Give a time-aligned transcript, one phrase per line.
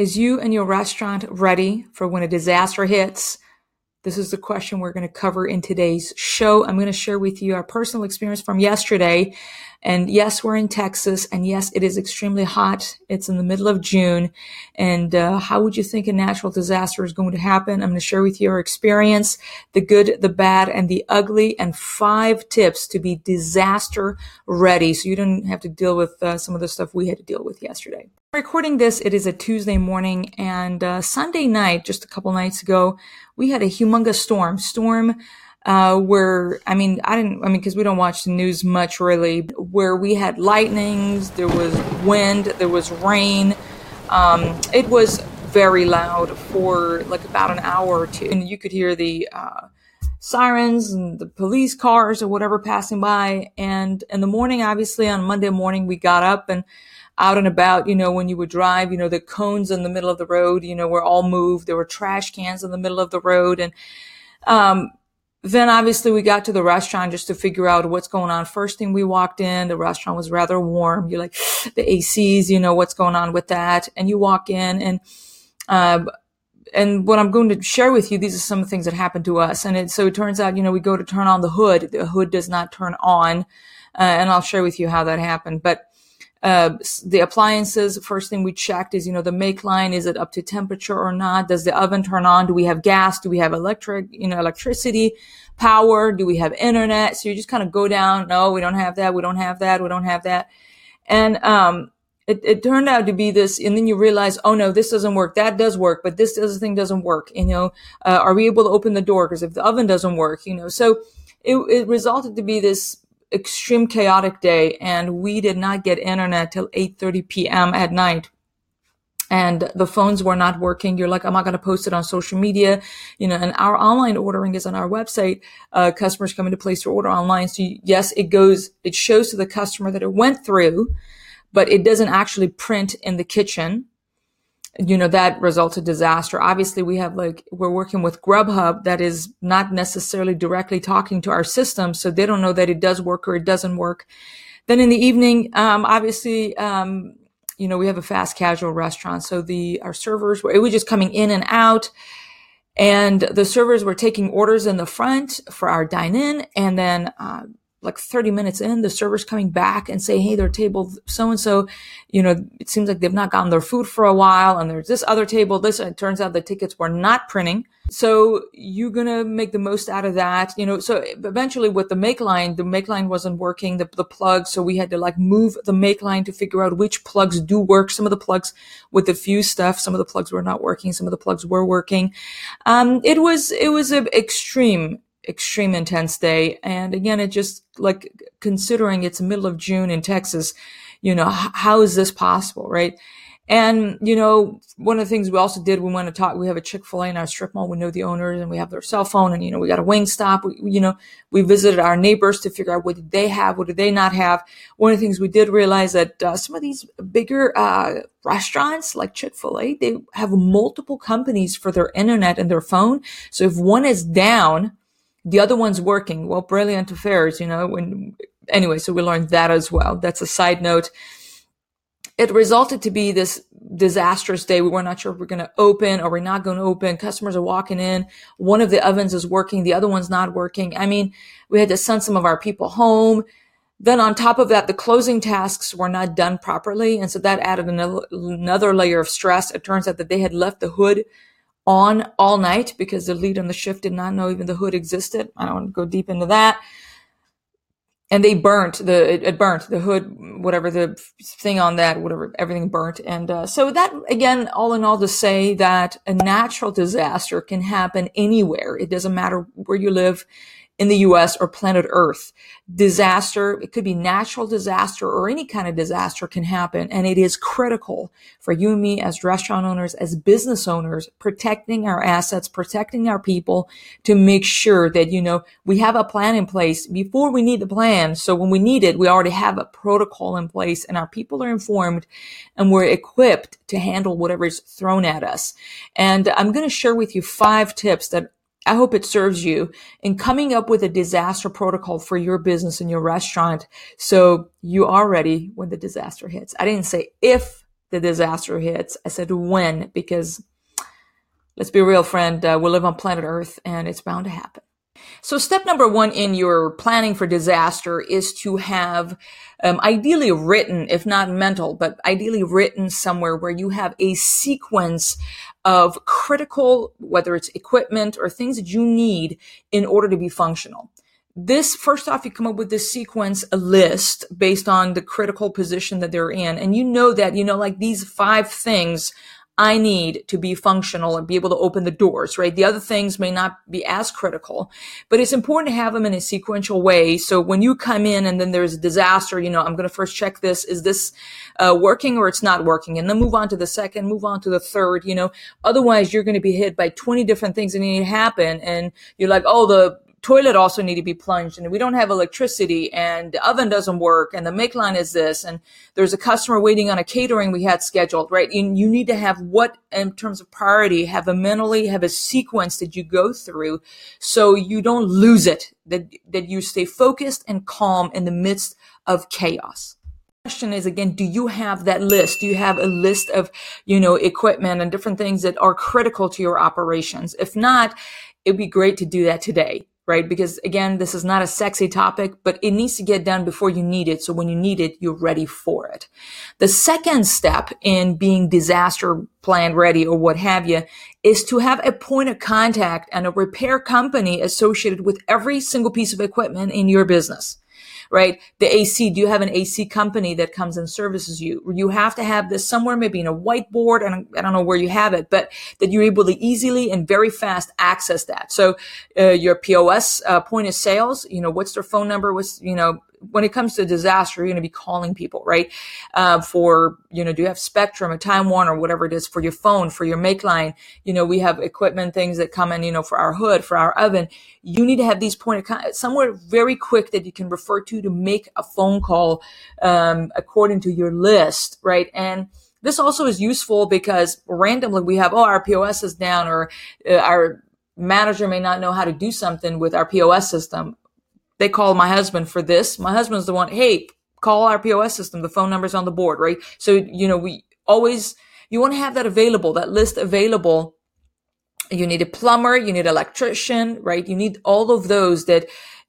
[0.00, 3.36] Is you and your restaurant ready for when a disaster hits?
[4.02, 6.64] This is the question we're going to cover in today's show.
[6.64, 9.36] I'm going to share with you our personal experience from yesterday.
[9.82, 11.26] And yes, we're in Texas.
[11.26, 12.98] And yes, it is extremely hot.
[13.08, 14.30] It's in the middle of June.
[14.74, 17.82] And uh, how would you think a natural disaster is going to happen?
[17.82, 19.38] I'm going to share with you our experience,
[19.72, 25.08] the good, the bad, and the ugly, and five tips to be disaster ready so
[25.08, 27.42] you don't have to deal with uh, some of the stuff we had to deal
[27.42, 28.08] with yesterday.
[28.32, 32.62] Recording this, it is a Tuesday morning, and uh, Sunday night, just a couple nights
[32.62, 32.96] ago,
[33.36, 34.56] we had a humongous storm.
[34.56, 35.16] Storm
[35.66, 37.44] uh, where I mean, I didn't.
[37.44, 39.40] I mean, because we don't watch the news much, really.
[39.56, 41.74] Where we had lightnings, there was
[42.04, 43.54] wind, there was rain.
[44.08, 48.72] Um, it was very loud for like about an hour or two, and you could
[48.72, 49.68] hear the uh,
[50.20, 53.50] sirens and the police cars or whatever passing by.
[53.58, 56.64] And in the morning, obviously, on Monday morning, we got up and
[57.18, 59.88] out and about, you know, when you would drive, you know, the cones in the
[59.90, 61.66] middle of the road, you know, were all moved.
[61.66, 63.60] There were trash cans in the middle of the road.
[63.60, 63.72] And,
[64.46, 64.90] um,
[65.42, 68.44] then obviously we got to the restaurant just to figure out what's going on.
[68.44, 71.08] First thing we walked in, the restaurant was rather warm.
[71.08, 71.32] You're like,
[71.74, 73.88] the ACs, you know, what's going on with that?
[73.96, 75.00] And you walk in and,
[75.68, 76.04] uh,
[76.74, 78.94] and what I'm going to share with you, these are some of the things that
[78.94, 79.64] happened to us.
[79.64, 81.90] And it, so it turns out, you know, we go to turn on the hood.
[81.90, 83.40] The hood does not turn on.
[83.98, 85.62] Uh, and I'll share with you how that happened.
[85.62, 85.89] But
[86.42, 86.70] uh,
[87.04, 90.32] the appliances, first thing we checked is, you know, the make line, is it up
[90.32, 91.48] to temperature or not?
[91.48, 92.46] Does the oven turn on?
[92.46, 93.20] Do we have gas?
[93.20, 95.12] Do we have electric, you know, electricity,
[95.58, 96.12] power?
[96.12, 97.16] Do we have internet?
[97.16, 98.28] So you just kind of go down.
[98.28, 99.12] No, we don't have that.
[99.12, 99.82] We don't have that.
[99.82, 100.48] We don't have that.
[101.06, 101.90] And, um,
[102.26, 105.16] it, it turned out to be this, and then you realize, oh no, this doesn't
[105.16, 105.34] work.
[105.34, 107.32] That does work, but this other thing doesn't work.
[107.34, 107.72] You know,
[108.04, 109.26] uh, are we able to open the door?
[109.26, 111.00] Because if the oven doesn't work, you know, so
[111.42, 112.99] it, it resulted to be this
[113.32, 117.74] extreme chaotic day and we did not get internet till 8.30 p.m.
[117.74, 118.30] at night
[119.30, 120.98] and the phones were not working.
[120.98, 122.82] You're like, I'm not going to post it on social media,
[123.18, 125.40] you know, and our online ordering is on our website.
[125.72, 127.46] Uh, customers coming to place their order online.
[127.46, 130.94] So yes, it goes, it shows to the customer that it went through,
[131.52, 133.86] but it doesn't actually print in the kitchen
[134.78, 136.40] you know, that results in disaster.
[136.40, 141.30] Obviously, we have like, we're working with Grubhub that is not necessarily directly talking to
[141.30, 141.92] our system.
[141.92, 144.06] So they don't know that it does work or it doesn't work.
[144.66, 147.16] Then in the evening, um, obviously, um,
[147.58, 149.24] you know, we have a fast casual restaurant.
[149.24, 151.90] So the, our servers were, it was just coming in and out.
[152.76, 156.46] And the servers were taking orders in the front for our dine in.
[156.54, 157.42] And then, uh,
[157.82, 161.40] like 30 minutes in, the server's coming back and say, Hey, their table so and
[161.40, 161.66] so,
[162.10, 164.58] you know, it seems like they've not gotten their food for a while.
[164.58, 165.58] And there's this other table.
[165.58, 167.66] This, it turns out the tickets were not printing.
[167.90, 171.88] So you're going to make the most out of that, you know, so eventually with
[171.88, 174.50] the make line, the make line wasn't working, the, the plugs.
[174.50, 177.58] So we had to like move the make line to figure out which plugs do
[177.58, 177.90] work.
[177.90, 178.54] Some of the plugs
[178.92, 180.92] with the fuse stuff, some of the plugs were not working.
[180.92, 182.14] Some of the plugs were working.
[182.64, 186.58] Um, it was, it was an extreme extreme intense day.
[186.62, 190.54] And again, it just like considering it's middle of June in Texas,
[191.02, 192.68] you know, how is this possible?
[192.68, 192.98] Right.
[193.48, 196.46] And, you know, one of the things we also did, we want to talk, we
[196.46, 197.68] have a Chick-fil-A in our strip mall.
[197.68, 199.80] We know the owners and we have their cell phone and, you know, we got
[199.80, 200.44] a Wingstop.
[200.44, 200.96] We, you know,
[201.32, 203.58] we visited our neighbors to figure out what did they have?
[203.58, 204.44] What did they not have?
[204.76, 208.94] One of the things we did realize that uh, some of these bigger, uh, restaurants
[208.94, 213.00] like Chick-fil-A, they have multiple companies for their internet and their phone.
[213.32, 214.76] So if one is down,
[215.24, 216.26] the other one's working.
[216.26, 218.16] Well, brilliant affairs, you know, when,
[218.48, 219.96] anyway, so we learned that as well.
[219.96, 220.90] That's a side note.
[222.16, 223.42] It resulted to be this
[223.74, 224.60] disastrous day.
[224.60, 226.96] We were not sure if we're going to open or we're not going to open.
[226.96, 228.06] Customers are walking in.
[228.36, 229.62] One of the ovens is working.
[229.62, 230.76] The other one's not working.
[230.76, 231.12] I mean,
[231.48, 233.24] we had to send some of our people home.
[233.78, 236.98] Then on top of that, the closing tasks were not done properly.
[236.98, 239.50] And so that added another, another layer of stress.
[239.50, 241.04] It turns out that they had left the hood
[241.70, 244.74] on all night because the lead on the shift did not know even the hood
[244.74, 245.28] existed.
[245.36, 246.60] I don't want to go deep into that.
[248.10, 252.34] And they burnt the, it, it burnt the hood, whatever the thing on that, whatever,
[252.40, 252.98] everything burnt.
[253.06, 257.62] And, uh, so that again, all in all to say that a natural disaster can
[257.62, 258.76] happen anywhere.
[258.76, 260.26] It doesn't matter where you live
[260.80, 262.32] in the US or planet Earth.
[262.74, 266.90] Disaster, it could be natural disaster or any kind of disaster can happen.
[266.90, 268.10] And it is critical
[268.40, 273.18] for you and me as restaurant owners, as business owners, protecting our assets, protecting our
[273.18, 273.68] people
[274.04, 277.60] to make sure that, you know, we have a plan in place before we need
[277.60, 278.16] the plan.
[278.16, 281.44] So when we need it, we already have a protocol in place and our people
[281.44, 282.06] are informed
[282.56, 285.52] and we're equipped to handle whatever is thrown at us.
[285.94, 288.32] And I'm going to share with you five tips that
[288.66, 289.72] I hope it serves you
[290.02, 293.66] in coming up with a disaster protocol for your business and your restaurant
[293.96, 296.54] so you are ready when the disaster hits.
[296.60, 298.96] I didn't say if the disaster hits.
[299.04, 300.42] I said when because
[301.56, 304.62] let's be real, friend, uh, we live on planet Earth and it's bound to happen.
[305.22, 309.16] So step number one in your planning for disaster is to have,
[309.62, 315.16] um, ideally written, if not mental, but ideally written somewhere where you have a sequence
[315.64, 319.38] of critical, whether it's equipment or things that you need
[319.72, 320.90] in order to be functional.
[321.36, 325.50] This first off, you come up with this sequence, a list based on the critical
[325.50, 326.58] position that they're in.
[326.58, 329.12] And you know that, you know, like these five things
[329.60, 332.56] I need to be functional and be able to open the doors, right?
[332.56, 334.70] The other things may not be as critical,
[335.10, 337.18] but it's important to have them in a sequential way.
[337.18, 339.94] So when you come in and then there's a disaster, you know, I'm going to
[339.94, 340.64] first check this.
[340.64, 341.12] Is this
[341.58, 342.98] uh, working or it's not working?
[342.98, 345.30] And then move on to the second, move on to the third, you know,
[345.62, 348.62] otherwise you're going to be hit by 20 different things that need to happen.
[348.62, 352.10] And you're like, oh, the toilet also need to be plunged and we don't have
[352.10, 355.60] electricity and the oven doesn't work and the make line is this and
[355.94, 358.52] there's a customer waiting on a catering we had scheduled right?
[358.52, 362.08] You, you need to have what in terms of priority have a mentally have a
[362.08, 363.80] sequence that you go through
[364.18, 368.76] so you don't lose it that that you stay focused and calm in the midst
[369.06, 369.96] of chaos.
[370.44, 372.40] Question is again do you have that list?
[372.40, 373.50] Do you have a list of
[373.86, 377.34] you know equipment and different things that are critical to your operations?
[377.38, 377.96] If not
[378.44, 380.28] it'd be great to do that today right?
[380.28, 383.70] Because again, this is not a sexy topic, but it needs to get done before
[383.70, 384.24] you need it.
[384.24, 386.08] So when you need it, you're ready for it.
[386.58, 390.82] The second step in being disaster plan ready or what have you
[391.22, 395.92] is to have a point of contact and a repair company associated with every single
[395.92, 397.59] piece of equipment in your business
[398.10, 398.40] right?
[398.58, 401.62] The AC, do you have an AC company that comes and services you?
[401.74, 404.76] You have to have this somewhere, maybe in a whiteboard, and I don't know where
[404.76, 408.52] you have it, but that you're able to easily and very fast access that.
[408.52, 408.76] So
[409.18, 412.34] uh, your POS uh, point of sales, you know, what's their phone number?
[412.34, 413.00] What's you know
[413.30, 415.72] when it comes to disaster, you're going to be calling people, right?
[416.14, 419.26] Uh, for, you know, do you have Spectrum or Time Warner, or whatever it is
[419.26, 420.74] for your phone, for your make line?
[421.04, 423.76] You know, we have equipment things that come in, you know, for our hood, for
[423.76, 424.28] our oven.
[424.62, 428.02] You need to have these point of somewhere very quick that you can refer to
[428.02, 429.42] to make a phone call,
[429.82, 432.10] um, according to your list, right?
[432.14, 432.48] And,
[432.82, 436.70] this also is useful because randomly we have, oh, our POS is down or
[437.08, 437.62] uh, our
[437.96, 440.96] manager may not know how to do something with our POS system
[441.60, 442.98] they call my husband for this.
[442.98, 444.08] My husband's the one, hey,
[444.40, 445.42] call our POS system.
[445.42, 446.56] The phone number's on the board, right?
[446.78, 448.34] So, you know, we always,
[448.70, 450.96] you want to have that available, that list available.
[451.90, 454.26] You need a plumber, you need an electrician, right?
[454.26, 455.66] You need all of those that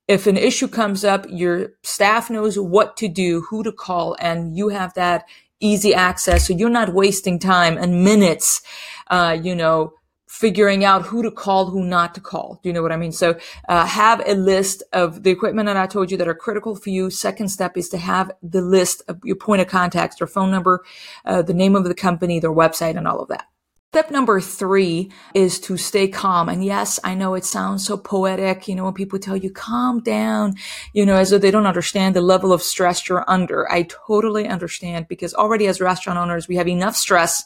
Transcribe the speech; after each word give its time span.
if 0.08 0.26
an 0.26 0.38
issue 0.38 0.70
comes 0.70 1.04
up, 1.04 1.26
your 1.30 1.74
staff 1.84 2.30
knows 2.30 2.58
what 2.58 2.96
to 2.98 3.10
do, 3.10 3.42
who 3.50 3.62
to 3.64 3.74
call, 3.74 4.16
and 4.22 4.56
you 4.56 4.70
have 4.70 4.94
that 4.94 5.26
easy 5.60 5.94
access. 5.94 6.48
So 6.48 6.54
you're 6.54 6.70
not 6.70 6.94
wasting 6.94 7.40
time 7.40 7.78
and 7.78 8.06
minutes, 8.06 8.62
uh, 9.08 9.38
you 9.42 9.54
know, 9.54 9.94
figuring 10.32 10.86
out 10.86 11.02
who 11.02 11.22
to 11.22 11.30
call, 11.30 11.66
who 11.66 11.84
not 11.84 12.16
to 12.16 12.22
call. 12.22 12.58
Do 12.64 12.70
you 12.70 12.74
know 12.74 12.82
what 12.82 12.94
I 12.94 12.96
mean? 12.96 13.12
So 13.12 13.38
uh, 13.68 13.86
have 13.86 14.24
a 14.26 14.34
list 14.34 14.82
of 14.94 15.24
the 15.24 15.30
equipment 15.30 15.66
that 15.66 15.76
I 15.76 15.88
told 15.88 16.10
you 16.10 16.16
that 16.16 16.28
are 16.28 16.34
critical 16.34 16.74
for 16.74 16.90
you. 16.90 17.10
Second 17.10 17.50
step 17.50 17.76
is 17.76 17.90
to 17.90 17.98
have 17.98 18.32
the 18.42 18.62
list 18.62 19.04
of 19.10 19.20
your 19.26 19.36
point 19.36 19.62
of 19.62 19.68
contacts, 19.68 20.16
their 20.16 20.28
phone 20.28 20.50
number, 20.50 20.86
uh, 21.26 21.42
the 21.42 21.54
name 21.54 21.76
of 21.76 21.84
the 21.84 21.94
company, 21.94 22.40
their 22.40 22.50
website, 22.50 22.96
and 22.96 23.10
all 23.10 23.20
of 23.20 23.28
that. 23.28 23.44
Step 23.92 24.10
number 24.10 24.40
three 24.40 25.12
is 25.34 25.60
to 25.60 25.76
stay 25.76 26.08
calm. 26.08 26.48
And 26.48 26.64
yes, 26.64 26.98
I 27.04 27.14
know 27.14 27.34
it 27.34 27.44
sounds 27.44 27.86
so 27.86 27.98
poetic. 27.98 28.70
You 28.70 28.76
know, 28.76 28.86
when 28.86 28.94
people 28.94 29.20
tell 29.20 29.36
you 29.36 29.52
calm 29.52 30.00
down, 30.00 30.56
you 30.94 31.06
know, 31.06 31.18
as 31.18 31.32
though 31.32 31.40
they 31.40 31.52
don't 31.52 31.68
understand 31.68 32.16
the 32.16 32.22
level 32.22 32.54
of 32.54 32.62
stress 32.62 33.10
you're 33.10 33.26
under. 33.28 33.70
I 33.70 33.84
totally 33.84 34.48
understand 34.48 35.10
because 35.10 35.34
already 35.34 35.68
as 35.68 35.82
restaurant 35.82 36.18
owners, 36.18 36.48
we 36.48 36.56
have 36.56 36.70
enough 36.70 36.96
stress 36.96 37.44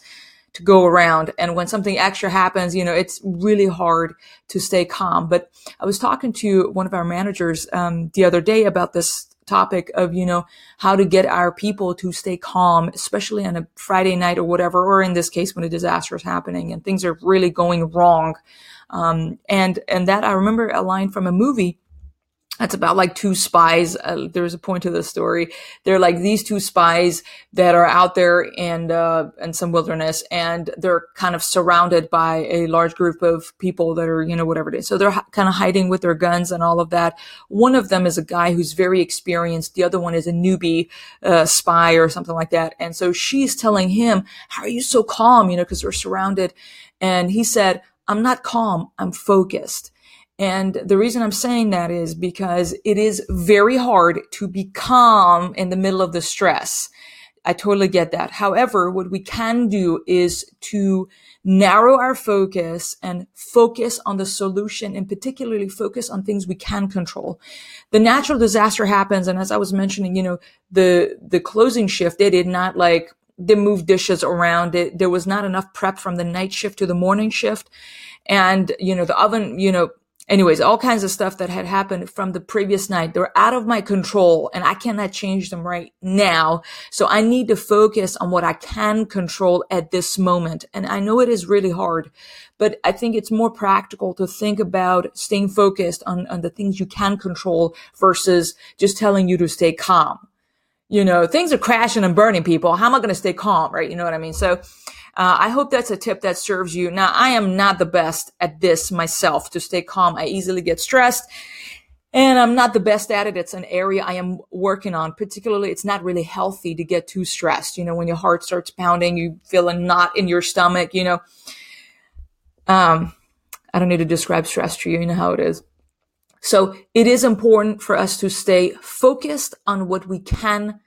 to 0.56 0.64
go 0.64 0.86
around. 0.86 1.32
And 1.38 1.56
when 1.56 1.68
something 1.68 1.98
extra 1.98 2.30
happens, 2.30 2.76
you 2.76 2.84
know, 2.84 2.94
it's 2.94 3.22
really 3.24 3.68
hard 3.68 4.16
to 4.48 4.60
stay 4.60 4.86
calm. 4.86 5.30
But 5.30 5.52
I 5.80 5.86
was 5.86 6.00
talking 6.00 6.34
to 6.34 6.70
one 6.72 6.86
of 6.86 6.94
our 6.94 7.06
managers 7.06 7.68
um, 7.72 8.10
the 8.14 8.26
other 8.26 8.42
day 8.42 8.66
about 8.66 8.94
this 8.94 9.28
topic 9.46 9.92
of, 9.94 10.14
you 10.14 10.26
know, 10.26 10.46
how 10.78 10.96
to 10.96 11.06
get 11.06 11.26
our 11.26 11.52
people 11.52 11.94
to 11.96 12.12
stay 12.12 12.38
calm, 12.38 12.90
especially 12.90 13.46
on 13.46 13.56
a 13.56 13.68
Friday 13.76 14.16
night 14.16 14.38
or 14.38 14.44
whatever, 14.44 14.84
or 14.84 15.04
in 15.04 15.14
this 15.14 15.30
case, 15.30 15.56
when 15.56 15.66
a 15.66 15.70
disaster 15.70 16.16
is 16.16 16.24
happening 16.24 16.72
and 16.72 16.84
things 16.84 17.06
are 17.06 17.20
really 17.22 17.50
going 17.50 17.92
wrong. 17.92 18.36
Um, 18.90 19.40
and, 19.50 19.80
and 19.88 20.08
that 20.08 20.24
I 20.24 20.32
remember 20.32 20.70
a 20.70 20.82
line 20.82 21.10
from 21.10 21.28
a 21.28 21.32
movie 21.32 21.80
it's 22.60 22.74
about 22.74 22.96
like 22.96 23.16
two 23.16 23.36
spies. 23.36 23.98
Uh, 23.98 24.28
there's 24.32 24.54
a 24.54 24.58
point 24.58 24.84
to 24.84 24.90
the 24.90 25.04
story. 25.04 25.50
They're 25.84 26.00
like 26.00 26.20
these 26.20 26.42
two 26.42 26.62
spies 26.62 27.22
that 27.52 27.76
are 27.76 27.86
out 27.86 28.16
there 28.16 28.50
and 28.58 28.92
uh, 28.92 29.32
in 29.42 29.52
some 29.52 29.74
wilderness, 29.74 30.24
and 30.32 30.70
they're 30.78 31.08
kind 31.16 31.36
of 31.36 31.44
surrounded 31.44 32.10
by 32.10 32.48
a 32.50 32.68
large 32.68 32.96
group 32.96 33.22
of 33.22 33.58
people 33.60 33.94
that 33.96 34.08
are 34.08 34.24
you 34.24 34.38
know 34.38 34.46
whatever 34.46 34.70
it 34.70 34.76
is. 34.76 34.88
So 34.88 34.98
they're 34.98 35.12
h- 35.12 35.20
kind 35.32 35.50
of 35.50 35.56
hiding 35.56 35.90
with 35.90 36.02
their 36.02 36.14
guns 36.14 36.50
and 36.50 36.64
all 36.64 36.80
of 36.80 36.92
that. 36.92 37.20
One 37.50 37.76
of 37.76 37.90
them 37.90 38.06
is 38.06 38.18
a 38.18 38.24
guy 38.24 38.54
who's 38.54 38.72
very 38.72 39.02
experienced. 39.02 39.76
The 39.76 39.84
other 39.84 40.00
one 40.00 40.14
is 40.16 40.26
a 40.26 40.32
newbie 40.32 40.88
uh, 41.24 41.46
spy 41.46 41.94
or 41.94 42.08
something 42.08 42.36
like 42.36 42.52
that. 42.52 42.74
And 42.80 42.96
so 42.96 43.12
she's 43.12 43.58
telling 43.58 43.90
him, 43.90 44.24
"How 44.48 44.64
are 44.64 44.70
you 44.70 44.82
so 44.82 45.04
calm?" 45.04 45.50
You 45.50 45.58
know, 45.58 45.64
because 45.64 45.82
they're 45.82 45.92
surrounded. 45.92 46.54
And 47.02 47.32
he 47.32 47.44
said, 47.44 47.82
"I'm 48.08 48.22
not 48.22 48.44
calm. 48.44 48.92
I'm 48.98 49.12
focused." 49.12 49.92
And 50.38 50.76
the 50.86 50.98
reason 50.98 51.22
I'm 51.22 51.32
saying 51.32 51.70
that 51.70 51.92
is 51.92 52.14
because 52.14 52.76
it 52.84 52.98
is 52.98 53.26
very 53.30 53.78
hard 53.78 54.20
to 54.32 54.48
be 54.48 54.66
calm 54.66 55.54
in 55.56 55.70
the 55.70 55.78
middle 55.78 56.02
of 56.02 56.12
the 56.12 56.22
stress. 56.22 56.90
I 57.46 57.54
totally 57.54 57.88
get 57.88 58.12
that. 58.12 58.32
However, 58.32 58.90
what 58.90 59.12
we 59.12 59.20
can 59.20 59.68
do 59.68 60.04
is 60.08 60.52
to 60.62 61.08
narrow 61.44 61.98
our 62.00 62.16
focus 62.16 62.98
and 63.04 63.28
focus 63.36 64.00
on 64.06 64.18
the 64.18 64.26
solution 64.26 64.96
and 64.96 65.08
particularly 65.08 65.70
focus 65.70 66.10
on 66.10 66.24
things 66.24 66.48
we 66.48 66.56
can 66.56 66.90
control. 66.90 67.40
The 67.92 68.00
natural 68.00 68.40
disaster 68.40 68.88
happens. 68.88 69.28
And 69.28 69.38
as 69.38 69.52
I 69.52 69.58
was 69.58 69.72
mentioning, 69.72 70.16
you 70.16 70.24
know, 70.24 70.40
the, 70.72 71.18
the 71.22 71.40
closing 71.40 71.88
shift, 71.88 72.18
they 72.18 72.32
did 72.32 72.48
not 72.48 72.76
like, 72.76 73.12
they 73.38 73.56
moved 73.56 73.86
dishes 73.86 74.24
around 74.24 74.74
it. 74.74 74.98
There 74.98 75.10
was 75.10 75.28
not 75.28 75.46
enough 75.46 75.72
prep 75.74 76.00
from 76.00 76.16
the 76.16 76.24
night 76.24 76.52
shift 76.52 76.80
to 76.80 76.88
the 76.88 76.96
morning 76.96 77.30
shift. 77.30 77.70
And, 78.26 78.72
you 78.80 78.96
know, 78.96 79.06
the 79.06 79.18
oven, 79.20 79.60
you 79.60 79.72
know, 79.72 79.90
anyways, 80.28 80.60
all 80.62 80.78
kinds 80.78 81.04
of 81.04 81.12
stuff 81.12 81.38
that 81.38 81.50
had 81.50 81.66
happened 81.66 82.10
from 82.10 82.32
the 82.32 82.40
previous 82.40 82.90
night. 82.90 83.14
They're 83.14 83.38
out 83.38 83.54
of 83.54 83.68
my 83.68 83.82
control 83.82 84.50
and 84.54 84.64
I 84.64 84.74
cannot 84.74 85.12
change 85.12 85.50
them 85.50 85.66
right 85.66 85.94
now. 86.02 86.62
So 86.92 87.08
I 87.08 87.22
need 87.22 87.48
to 87.50 87.56
focus 87.56 88.16
on 88.18 88.32
what 88.32 88.44
I 88.44 88.54
can 88.54 89.06
control 89.06 89.64
at 89.70 89.92
this 89.92 90.18
moment. 90.18 90.66
And 90.74 90.86
I 90.88 91.00
know 91.00 91.20
it 91.20 91.30
is 91.30 91.46
really 91.46 91.72
hard, 91.72 92.12
but 92.58 92.80
I 92.84 92.92
think 92.92 93.16
it's 93.16 93.32
more 93.32 93.52
practical 93.52 94.14
to 94.16 94.26
think 94.28 94.60
about 94.60 95.18
staying 95.18 95.50
focused 95.50 96.04
on, 96.08 96.26
on 96.28 96.42
the 96.42 96.50
things 96.50 96.80
you 96.80 96.86
can 96.86 97.18
control 97.18 97.76
versus 98.00 98.56
just 98.78 98.98
telling 98.98 99.28
you 99.30 99.38
to 99.38 99.48
stay 99.48 99.74
calm. 99.74 100.20
you 100.90 101.04
know, 101.04 101.26
things 101.26 101.52
are 101.52 101.58
crashing 101.58 102.04
and 102.04 102.16
burning 102.16 102.44
people. 102.44 102.76
How 102.76 102.86
am 102.86 102.96
I 102.96 103.00
going 103.00 103.10
to 103.10 103.16
stay 103.16 103.34
calm? 103.34 103.74
Right. 103.74 103.90
You 103.90 103.96
know 103.96 104.04
what 104.04 104.14
I 104.14 104.20
mean? 104.20 104.34
So, 104.34 104.62
uh, 105.18 105.38
I 105.40 105.50
hope 105.50 105.72
that's 105.72 105.92
a 105.92 105.98
tip 105.98 106.22
that 106.22 106.38
serves 106.38 106.76
you. 106.76 106.92
Now, 106.92 107.12
I 107.14 107.30
am 107.30 107.56
not 107.56 107.80
the 107.80 107.86
best 107.86 108.32
at 108.40 108.60
this 108.60 108.92
myself 108.92 109.50
to 109.52 109.60
stay 109.60 109.82
calm. 109.82 110.16
I 110.18 110.26
easily 110.26 110.62
get 110.62 110.80
stressed 110.80 111.30
and 112.16 112.40
I'm 112.40 112.56
not 112.56 112.72
the 112.72 112.80
best 112.80 113.12
at 113.12 113.28
it. 113.28 113.36
It's 113.36 113.54
an 113.54 113.66
area 113.66 114.02
I 114.02 114.14
am 114.14 114.40
working 114.50 114.96
on. 114.96 115.12
Particularly, 115.14 115.70
it's 115.70 115.84
not 115.84 116.02
really 116.02 116.24
healthy 116.24 116.74
to 116.74 116.84
get 116.86 117.08
too 117.08 117.26
stressed. 117.26 117.78
You 117.78 117.84
know, 117.84 117.94
when 117.94 118.08
your 118.08 118.16
heart 118.16 118.42
starts 118.42 118.72
pounding, 118.72 119.18
you 119.18 119.42
feel 119.44 119.68
a 119.68 119.74
knot 119.74 120.18
in 120.18 120.30
your 120.30 120.42
stomach, 120.42 120.94
you 120.94 121.04
know. 121.04 121.20
Um, 122.68 123.14
I 123.74 123.80
don't 123.80 123.90
need 123.90 123.98
to 123.98 124.06
describe 124.06 124.48
stress 124.48 124.78
to 124.78 124.90
you. 124.90 125.02
You 125.02 125.08
know 125.08 125.14
how 125.14 125.34
it 125.34 125.42
is. 125.42 125.62
So 126.40 126.78
it 126.94 127.06
is 127.06 127.26
important 127.26 127.82
for 127.82 127.98
us 127.98 128.18
to 128.20 128.30
stay 128.30 128.70
focused 128.82 129.56
on 129.68 129.90
what 129.90 130.08
we 130.08 130.20
can 130.20 130.80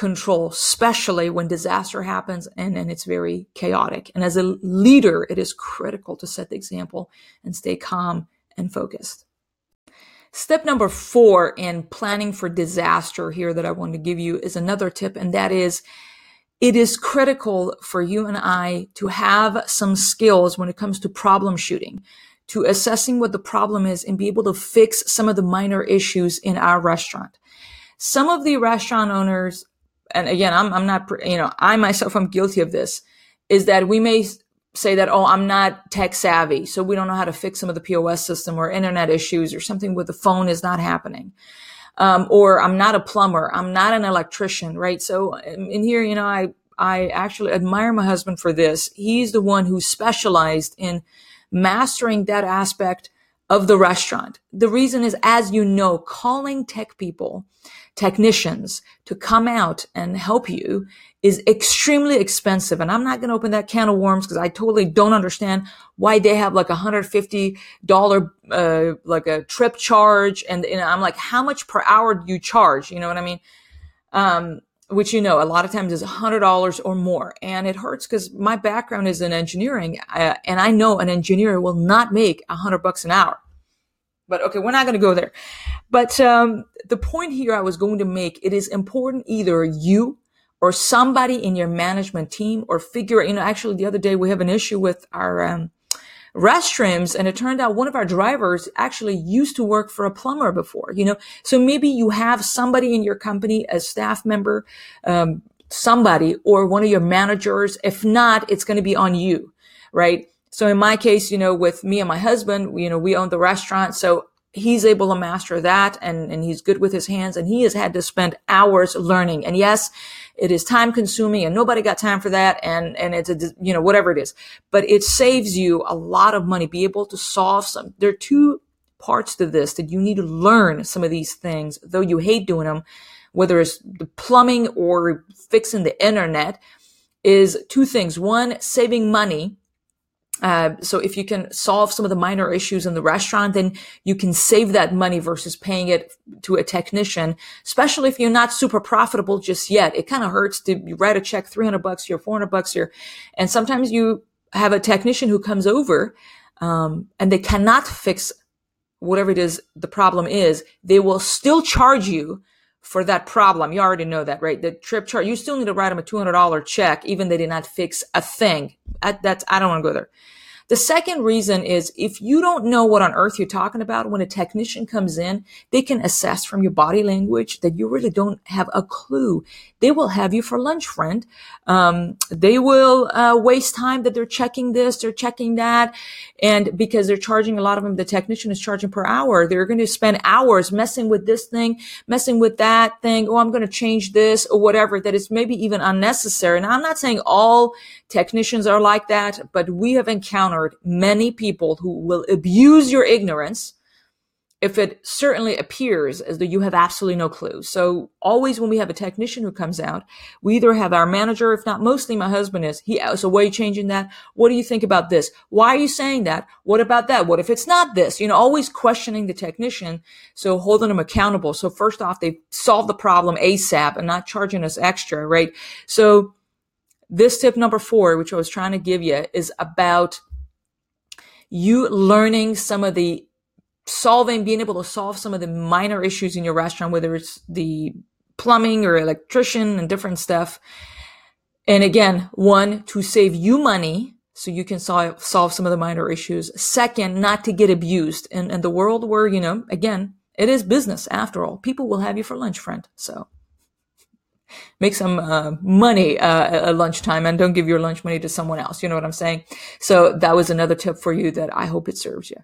control, 0.00 0.48
especially 0.48 1.28
when 1.28 1.46
disaster 1.46 2.02
happens 2.04 2.48
and, 2.56 2.78
and 2.78 2.90
it's 2.90 3.04
very 3.04 3.46
chaotic. 3.52 4.10
And 4.14 4.24
as 4.24 4.34
a 4.38 4.42
leader, 4.42 5.26
it 5.28 5.38
is 5.38 5.52
critical 5.52 6.16
to 6.16 6.26
set 6.26 6.48
the 6.48 6.56
example 6.56 7.10
and 7.44 7.54
stay 7.54 7.76
calm 7.76 8.26
and 8.56 8.72
focused. 8.72 9.26
Step 10.32 10.64
number 10.64 10.88
four 10.88 11.52
in 11.58 11.82
planning 11.82 12.32
for 12.32 12.48
disaster 12.48 13.30
here 13.30 13.52
that 13.52 13.66
I 13.66 13.72
want 13.72 13.92
to 13.92 13.98
give 13.98 14.18
you 14.18 14.38
is 14.38 14.56
another 14.56 14.88
tip, 14.88 15.16
and 15.16 15.34
that 15.34 15.52
is 15.52 15.82
it 16.62 16.76
is 16.76 16.96
critical 16.96 17.76
for 17.82 18.00
you 18.00 18.26
and 18.26 18.38
I 18.38 18.88
to 18.94 19.08
have 19.08 19.64
some 19.66 19.96
skills 19.96 20.56
when 20.56 20.70
it 20.70 20.78
comes 20.78 20.98
to 21.00 21.10
problem 21.10 21.58
shooting 21.58 22.02
to 22.46 22.64
assessing 22.64 23.20
what 23.20 23.32
the 23.32 23.38
problem 23.38 23.84
is 23.86 24.02
and 24.02 24.16
be 24.16 24.28
able 24.28 24.44
to 24.44 24.54
fix 24.54 25.04
some 25.12 25.28
of 25.28 25.36
the 25.36 25.42
minor 25.42 25.82
issues 25.82 26.38
in 26.38 26.56
our 26.56 26.80
restaurant. 26.80 27.38
Some 28.02 28.30
of 28.30 28.44
the 28.44 28.56
restaurant 28.56 29.10
owners, 29.10 29.66
and 30.14 30.28
again, 30.28 30.52
I'm, 30.52 30.72
I'm 30.72 30.86
not, 30.86 31.10
you 31.24 31.36
know, 31.36 31.50
I 31.58 31.76
myself 31.76 32.16
am 32.16 32.28
guilty 32.28 32.60
of 32.60 32.72
this, 32.72 33.02
is 33.48 33.66
that 33.66 33.88
we 33.88 34.00
may 34.00 34.24
say 34.74 34.94
that, 34.94 35.08
oh, 35.08 35.26
I'm 35.26 35.46
not 35.46 35.90
tech 35.90 36.14
savvy, 36.14 36.66
so 36.66 36.82
we 36.82 36.94
don't 36.94 37.08
know 37.08 37.14
how 37.14 37.24
to 37.24 37.32
fix 37.32 37.58
some 37.58 37.68
of 37.68 37.74
the 37.74 37.80
POS 37.80 38.24
system 38.24 38.56
or 38.56 38.70
internet 38.70 39.10
issues 39.10 39.52
or 39.52 39.60
something 39.60 39.94
with 39.94 40.06
the 40.06 40.12
phone 40.12 40.48
is 40.48 40.62
not 40.62 40.80
happening. 40.80 41.32
Um, 41.98 42.26
or 42.30 42.62
I'm 42.62 42.78
not 42.78 42.94
a 42.94 43.00
plumber, 43.00 43.50
I'm 43.52 43.72
not 43.72 43.92
an 43.94 44.04
electrician, 44.04 44.78
right? 44.78 45.02
So 45.02 45.34
in 45.34 45.82
here, 45.82 46.02
you 46.02 46.14
know, 46.14 46.24
I, 46.24 46.54
I 46.78 47.08
actually 47.08 47.52
admire 47.52 47.92
my 47.92 48.04
husband 48.04 48.40
for 48.40 48.52
this. 48.52 48.90
He's 48.94 49.32
the 49.32 49.42
one 49.42 49.66
who 49.66 49.80
specialized 49.80 50.74
in 50.78 51.02
mastering 51.50 52.24
that 52.24 52.44
aspect 52.44 53.10
of 53.50 53.66
the 53.66 53.76
restaurant. 53.76 54.38
The 54.52 54.68
reason 54.68 55.02
is, 55.02 55.16
as 55.22 55.50
you 55.50 55.64
know, 55.64 55.98
calling 55.98 56.64
tech 56.64 56.96
people, 56.96 57.44
technicians 57.96 58.82
to 59.04 59.14
come 59.14 59.46
out 59.46 59.84
and 59.94 60.16
help 60.16 60.48
you 60.48 60.86
is 61.22 61.42
extremely 61.46 62.16
expensive. 62.16 62.80
And 62.80 62.90
I'm 62.90 63.04
not 63.04 63.20
going 63.20 63.28
to 63.28 63.34
open 63.34 63.50
that 63.50 63.68
can 63.68 63.88
of 63.88 63.98
worms 63.98 64.26
because 64.26 64.38
I 64.38 64.48
totally 64.48 64.86
don't 64.86 65.12
understand 65.12 65.66
why 65.96 66.18
they 66.18 66.36
have 66.36 66.54
like 66.54 66.70
a 66.70 66.74
$150, 66.74 68.30
uh, 68.50 68.94
like 69.04 69.26
a 69.26 69.42
trip 69.44 69.76
charge. 69.76 70.44
And, 70.48 70.64
and 70.64 70.80
I'm 70.80 71.00
like, 71.00 71.16
how 71.16 71.42
much 71.42 71.66
per 71.66 71.82
hour 71.86 72.14
do 72.14 72.32
you 72.32 72.38
charge? 72.38 72.90
You 72.90 73.00
know 73.00 73.08
what 73.08 73.18
I 73.18 73.24
mean? 73.24 73.40
Um, 74.12 74.60
which 74.88 75.12
you 75.12 75.20
know 75.20 75.40
a 75.40 75.44
lot 75.44 75.64
of 75.64 75.70
times 75.70 75.92
is 75.92 76.02
$100 76.02 76.80
or 76.84 76.94
more 76.96 77.32
and 77.42 77.66
it 77.66 77.76
hurts 77.76 78.06
because 78.06 78.32
my 78.32 78.56
background 78.56 79.06
is 79.06 79.20
in 79.20 79.32
engineering 79.32 80.00
uh, 80.12 80.34
and 80.44 80.58
i 80.60 80.72
know 80.72 80.98
an 80.98 81.08
engineer 81.08 81.60
will 81.60 81.74
not 81.74 82.12
make 82.12 82.42
a 82.48 82.54
100 82.54 82.78
bucks 82.78 83.04
an 83.04 83.12
hour 83.12 83.38
but 84.30 84.42
okay 84.42 84.58
we're 84.58 84.70
not 84.70 84.86
going 84.86 84.94
to 84.94 85.06
go 85.08 85.14
there. 85.14 85.32
But 85.90 86.18
um, 86.20 86.64
the 86.88 86.96
point 86.96 87.32
here 87.32 87.54
i 87.54 87.60
was 87.60 87.76
going 87.76 87.98
to 87.98 88.04
make 88.04 88.38
it 88.42 88.52
is 88.52 88.68
important 88.68 89.24
either 89.26 89.64
you 89.64 90.18
or 90.60 90.72
somebody 90.72 91.36
in 91.36 91.56
your 91.56 91.68
management 91.68 92.30
team 92.30 92.64
or 92.68 92.78
figure 92.78 93.22
you 93.22 93.34
know 93.34 93.42
actually 93.42 93.76
the 93.76 93.86
other 93.86 93.98
day 93.98 94.16
we 94.16 94.30
have 94.30 94.40
an 94.40 94.48
issue 94.48 94.78
with 94.78 95.06
our 95.12 95.42
um, 95.42 95.70
restrooms 96.34 97.18
and 97.18 97.26
it 97.26 97.34
turned 97.34 97.60
out 97.60 97.74
one 97.74 97.88
of 97.88 97.94
our 97.94 98.04
drivers 98.04 98.68
actually 98.76 99.16
used 99.16 99.56
to 99.56 99.64
work 99.64 99.90
for 99.90 100.04
a 100.04 100.10
plumber 100.10 100.52
before 100.52 100.92
you 100.94 101.04
know? 101.04 101.16
So 101.42 101.58
maybe 101.58 101.88
you 101.88 102.10
have 102.10 102.44
somebody 102.44 102.94
in 102.94 103.02
your 103.02 103.16
company 103.16 103.66
a 103.68 103.80
staff 103.80 104.24
member 104.24 104.64
um, 105.04 105.42
somebody 105.72 106.36
or 106.44 106.66
one 106.66 106.82
of 106.82 106.90
your 106.90 107.00
managers. 107.00 107.78
If 107.84 108.04
not 108.04 108.50
it's 108.50 108.64
going 108.64 108.76
to 108.76 108.82
be 108.82 108.96
on 108.96 109.14
you 109.14 109.52
right 109.92 110.26
so 110.50 110.66
in 110.66 110.76
my 110.76 110.96
case 110.96 111.30
you 111.30 111.38
know 111.38 111.54
with 111.54 111.82
me 111.84 112.00
and 112.00 112.08
my 112.08 112.18
husband 112.18 112.78
you 112.78 112.90
know 112.90 112.98
we 112.98 113.16
own 113.16 113.28
the 113.28 113.38
restaurant 113.38 113.94
so 113.94 114.26
he's 114.52 114.84
able 114.84 115.08
to 115.08 115.18
master 115.18 115.60
that 115.60 115.96
and, 116.02 116.32
and 116.32 116.42
he's 116.42 116.60
good 116.60 116.80
with 116.80 116.92
his 116.92 117.06
hands 117.06 117.36
and 117.36 117.46
he 117.46 117.62
has 117.62 117.72
had 117.72 117.92
to 117.92 118.02
spend 118.02 118.36
hours 118.48 118.96
learning. 118.96 119.46
And 119.46 119.56
yes, 119.56 119.90
it 120.36 120.50
is 120.50 120.64
time 120.64 120.92
consuming 120.92 121.44
and 121.44 121.54
nobody 121.54 121.82
got 121.82 121.98
time 121.98 122.20
for 122.20 122.30
that. 122.30 122.58
And, 122.62 122.96
and 122.96 123.14
it's 123.14 123.30
a, 123.30 123.38
you 123.60 123.72
know, 123.72 123.80
whatever 123.80 124.10
it 124.10 124.18
is, 124.18 124.34
but 124.70 124.88
it 124.88 125.04
saves 125.04 125.56
you 125.56 125.84
a 125.86 125.94
lot 125.94 126.34
of 126.34 126.46
money, 126.46 126.66
be 126.66 126.84
able 126.84 127.06
to 127.06 127.16
solve 127.16 127.64
some, 127.64 127.94
there 127.98 128.10
are 128.10 128.14
two 128.14 128.60
parts 128.98 129.36
to 129.36 129.46
this 129.46 129.74
that 129.74 129.88
you 129.88 130.00
need 130.00 130.16
to 130.16 130.22
learn 130.22 130.84
some 130.84 131.04
of 131.04 131.10
these 131.10 131.34
things, 131.34 131.78
though 131.82 132.00
you 132.00 132.18
hate 132.18 132.46
doing 132.46 132.66
them, 132.66 132.82
whether 133.32 133.60
it's 133.60 133.78
the 133.78 134.06
plumbing 134.16 134.68
or 134.68 135.24
fixing 135.48 135.84
the 135.84 136.04
internet 136.04 136.60
is 137.22 137.64
two 137.68 137.84
things. 137.84 138.18
One, 138.18 138.60
saving 138.60 139.12
money 139.12 139.56
uh, 140.42 140.76
so 140.80 140.98
if 140.98 141.16
you 141.16 141.24
can 141.24 141.52
solve 141.52 141.92
some 141.92 142.04
of 142.04 142.10
the 142.10 142.16
minor 142.16 142.52
issues 142.52 142.86
in 142.86 142.94
the 142.94 143.02
restaurant, 143.02 143.54
then 143.54 143.72
you 144.04 144.14
can 144.14 144.32
save 144.32 144.72
that 144.72 144.94
money 144.94 145.18
versus 145.18 145.56
paying 145.56 145.88
it 145.88 146.12
to 146.42 146.56
a 146.56 146.64
technician, 146.64 147.36
especially 147.64 148.08
if 148.08 148.18
you're 148.18 148.30
not 148.30 148.52
super 148.52 148.80
profitable 148.80 149.38
just 149.38 149.70
yet. 149.70 149.94
It 149.94 150.06
kind 150.06 150.24
of 150.24 150.30
hurts 150.30 150.60
to 150.62 150.80
write 150.98 151.16
a 151.16 151.20
check 151.20 151.46
300 151.46 151.78
bucks 151.78 152.04
here, 152.04 152.18
400 152.18 152.46
bucks 152.46 152.72
here. 152.72 152.92
And 153.36 153.50
sometimes 153.50 153.92
you 153.92 154.22
have 154.52 154.72
a 154.72 154.80
technician 154.80 155.28
who 155.28 155.38
comes 155.38 155.66
over, 155.66 156.14
um, 156.60 157.08
and 157.18 157.30
they 157.30 157.38
cannot 157.38 157.86
fix 157.86 158.32
whatever 158.98 159.30
it 159.30 159.38
is 159.38 159.62
the 159.76 159.88
problem 159.88 160.26
is. 160.26 160.64
They 160.84 161.00
will 161.00 161.20
still 161.20 161.62
charge 161.62 162.08
you 162.08 162.42
for 162.80 163.04
that 163.04 163.26
problem. 163.26 163.72
You 163.72 163.80
already 163.80 164.04
know 164.04 164.24
that, 164.24 164.42
right? 164.42 164.60
The 164.60 164.72
trip 164.72 165.06
chart, 165.06 165.26
you 165.26 165.36
still 165.36 165.58
need 165.58 165.66
to 165.66 165.74
write 165.74 165.90
them 165.90 165.98
a 165.98 166.02
$200 166.02 166.64
check, 166.64 167.04
even 167.04 167.28
they 167.28 167.36
did 167.36 167.48
not 167.48 167.66
fix 167.66 168.02
a 168.14 168.20
thing. 168.20 168.76
that's, 169.00 169.44
I 169.48 169.58
don't 169.58 169.68
want 169.68 169.84
to 169.84 169.88
go 169.88 169.92
there. 169.92 170.10
The 170.70 170.76
second 170.76 171.24
reason 171.24 171.64
is 171.64 171.92
if 171.96 172.22
you 172.22 172.40
don't 172.40 172.66
know 172.66 172.84
what 172.84 173.02
on 173.02 173.12
earth 173.12 173.40
you're 173.40 173.48
talking 173.48 173.82
about, 173.82 174.08
when 174.08 174.20
a 174.20 174.26
technician 174.26 174.86
comes 174.86 175.18
in, 175.18 175.44
they 175.72 175.82
can 175.82 176.00
assess 176.00 176.44
from 176.44 176.62
your 176.62 176.70
body 176.70 177.02
language 177.02 177.58
that 177.62 177.76
you 177.76 177.88
really 177.88 178.08
don't 178.08 178.40
have 178.44 178.70
a 178.72 178.80
clue. 178.80 179.44
They 179.80 179.90
will 179.90 180.08
have 180.08 180.32
you 180.32 180.42
for 180.42 180.60
lunch, 180.60 180.86
friend. 180.86 181.26
Um, 181.66 182.18
they 182.30 182.60
will 182.60 183.10
uh, 183.12 183.36
waste 183.36 183.74
time 183.74 184.04
that 184.04 184.14
they're 184.14 184.24
checking 184.24 184.72
this, 184.72 184.98
they're 184.98 185.10
checking 185.10 185.56
that. 185.56 185.92
And 186.40 186.78
because 186.78 187.08
they're 187.08 187.16
charging 187.16 187.58
a 187.58 187.62
lot 187.62 187.76
of 187.76 187.82
them, 187.82 187.96
the 187.96 188.04
technician 188.04 188.52
is 188.52 188.60
charging 188.60 188.90
per 188.90 189.04
hour. 189.04 189.48
They're 189.48 189.66
going 189.66 189.78
to 189.78 189.88
spend 189.88 190.20
hours 190.22 190.70
messing 190.70 191.08
with 191.08 191.26
this 191.26 191.46
thing, 191.46 191.80
messing 192.06 192.38
with 192.38 192.58
that 192.58 193.02
thing. 193.02 193.28
Oh, 193.28 193.38
I'm 193.38 193.50
going 193.50 193.66
to 193.66 193.68
change 193.68 194.12
this 194.12 194.46
or 194.46 194.60
whatever 194.60 195.00
that 195.00 195.16
is 195.16 195.32
maybe 195.32 195.56
even 195.64 195.80
unnecessary. 195.80 196.60
Now, 196.60 196.70
I'm 196.70 196.82
not 196.82 196.98
saying 196.98 197.22
all 197.26 197.74
technicians 198.10 198.66
are 198.66 198.80
like 198.80 199.08
that, 199.08 199.40
but 199.52 199.70
we 199.70 199.92
have 199.94 200.08
encountered 200.08 200.74
many 200.84 201.30
people 201.30 201.76
who 201.76 202.00
will 202.00 202.24
abuse 202.28 202.92
your 202.92 203.04
ignorance 203.04 203.74
if 204.60 204.76
it 204.76 205.00
certainly 205.02 205.56
appears 205.56 206.20
as 206.20 206.36
though 206.36 206.44
you 206.44 206.60
have 206.60 206.74
absolutely 206.74 207.16
no 207.16 207.30
clue. 207.30 207.62
So 207.62 208.10
always 208.20 208.60
when 208.60 208.68
we 208.68 208.76
have 208.76 208.90
a 208.90 208.94
technician 208.94 209.42
who 209.42 209.52
comes 209.52 209.80
out, 209.80 210.04
we 210.42 210.56
either 210.56 210.74
have 210.74 210.92
our 210.92 211.06
manager, 211.06 211.54
if 211.54 211.64
not 211.64 211.80
mostly 211.80 212.14
my 212.14 212.28
husband 212.28 212.66
is, 212.66 212.80
he, 212.80 213.00
so 213.16 213.28
why 213.28 213.40
are 213.40 213.44
you 213.44 213.50
changing 213.50 213.86
that? 213.88 214.10
What 214.34 214.50
do 214.50 214.54
you 214.54 214.62
think 214.62 214.82
about 214.82 215.08
this? 215.08 215.30
Why 215.48 215.68
are 215.68 215.78
you 215.78 215.88
saying 215.88 216.24
that? 216.24 216.46
What 216.64 216.80
about 216.80 217.08
that? 217.08 217.26
What 217.26 217.40
if 217.40 217.48
it's 217.48 217.66
not 217.66 217.94
this? 217.94 218.20
You 218.20 218.28
know, 218.28 218.36
always 218.36 218.68
questioning 218.68 219.26
the 219.26 219.34
technician. 219.34 220.02
So 220.34 220.58
holding 220.58 220.88
them 220.88 220.98
accountable. 220.98 221.54
So 221.54 221.70
first 221.70 222.02
off, 222.02 222.20
they 222.20 222.40
solve 222.50 222.86
the 222.86 222.94
problem 222.94 223.36
ASAP 223.36 223.96
and 223.96 224.06
not 224.06 224.26
charging 224.26 224.62
us 224.62 224.76
extra, 224.76 225.26
right? 225.26 225.54
So 225.86 226.34
this 227.10 227.40
tip 227.40 227.56
number 227.56 227.78
four, 227.78 228.16
which 228.16 228.32
I 228.32 228.36
was 228.36 228.48
trying 228.48 228.72
to 228.72 228.78
give 228.78 229.02
you 229.02 229.26
is 229.34 229.52
about 229.58 230.20
you 231.50 231.88
learning 231.88 232.54
some 232.54 232.84
of 232.84 232.94
the 232.94 233.26
solving, 233.86 234.44
being 234.44 234.60
able 234.60 234.82
to 234.82 234.88
solve 234.88 235.18
some 235.18 235.34
of 235.34 235.40
the 235.40 235.48
minor 235.48 236.02
issues 236.02 236.36
in 236.36 236.44
your 236.44 236.54
restaurant, 236.54 236.92
whether 236.92 237.14
it's 237.14 237.40
the 237.48 237.92
plumbing 238.38 238.86
or 238.86 238.96
electrician 238.96 239.78
and 239.78 239.88
different 239.88 240.18
stuff. 240.18 240.60
And 241.66 241.82
again, 241.82 242.30
one, 242.32 242.84
to 242.84 243.02
save 243.02 243.34
you 243.34 243.58
money 243.58 244.14
so 244.34 244.50
you 244.50 244.64
can 244.64 244.78
solve, 244.78 245.22
solve 245.22 245.52
some 245.52 245.66
of 245.66 245.70
the 245.70 245.76
minor 245.76 246.10
issues. 246.10 246.50
Second, 246.60 247.20
not 247.20 247.44
to 247.44 247.52
get 247.52 247.68
abused. 247.68 248.28
in, 248.30 248.50
in 248.50 248.60
the 248.60 248.70
world 248.70 249.06
where, 249.06 249.26
you 249.26 249.40
know, 249.40 249.64
again, 249.70 250.14
it 250.38 250.48
is 250.48 250.62
business 250.62 251.06
after 251.10 251.44
all. 251.44 251.58
People 251.58 251.88
will 251.88 252.00
have 252.00 252.16
you 252.16 252.24
for 252.24 252.36
lunch, 252.36 252.58
friend. 252.58 252.88
So 252.96 253.28
make 254.80 254.94
some 254.94 255.18
uh, 255.18 255.52
money 255.62 256.18
uh, 256.18 256.68
at 256.68 256.76
lunchtime 256.76 257.26
and 257.26 257.38
don't 257.38 257.52
give 257.52 257.68
your 257.68 257.80
lunch 257.80 258.04
money 258.04 258.18
to 258.18 258.28
someone 258.28 258.58
else. 258.58 258.82
You 258.82 258.88
know 258.88 258.94
what 258.94 259.04
I'm 259.04 259.12
saying? 259.12 259.44
So 259.80 260.12
that 260.18 260.36
was 260.36 260.50
another 260.50 260.74
tip 260.74 260.98
for 260.98 261.12
you 261.12 261.30
that 261.32 261.54
I 261.56 261.66
hope 261.66 261.88
it 261.88 261.98
serves 261.98 262.30
you. 262.30 262.36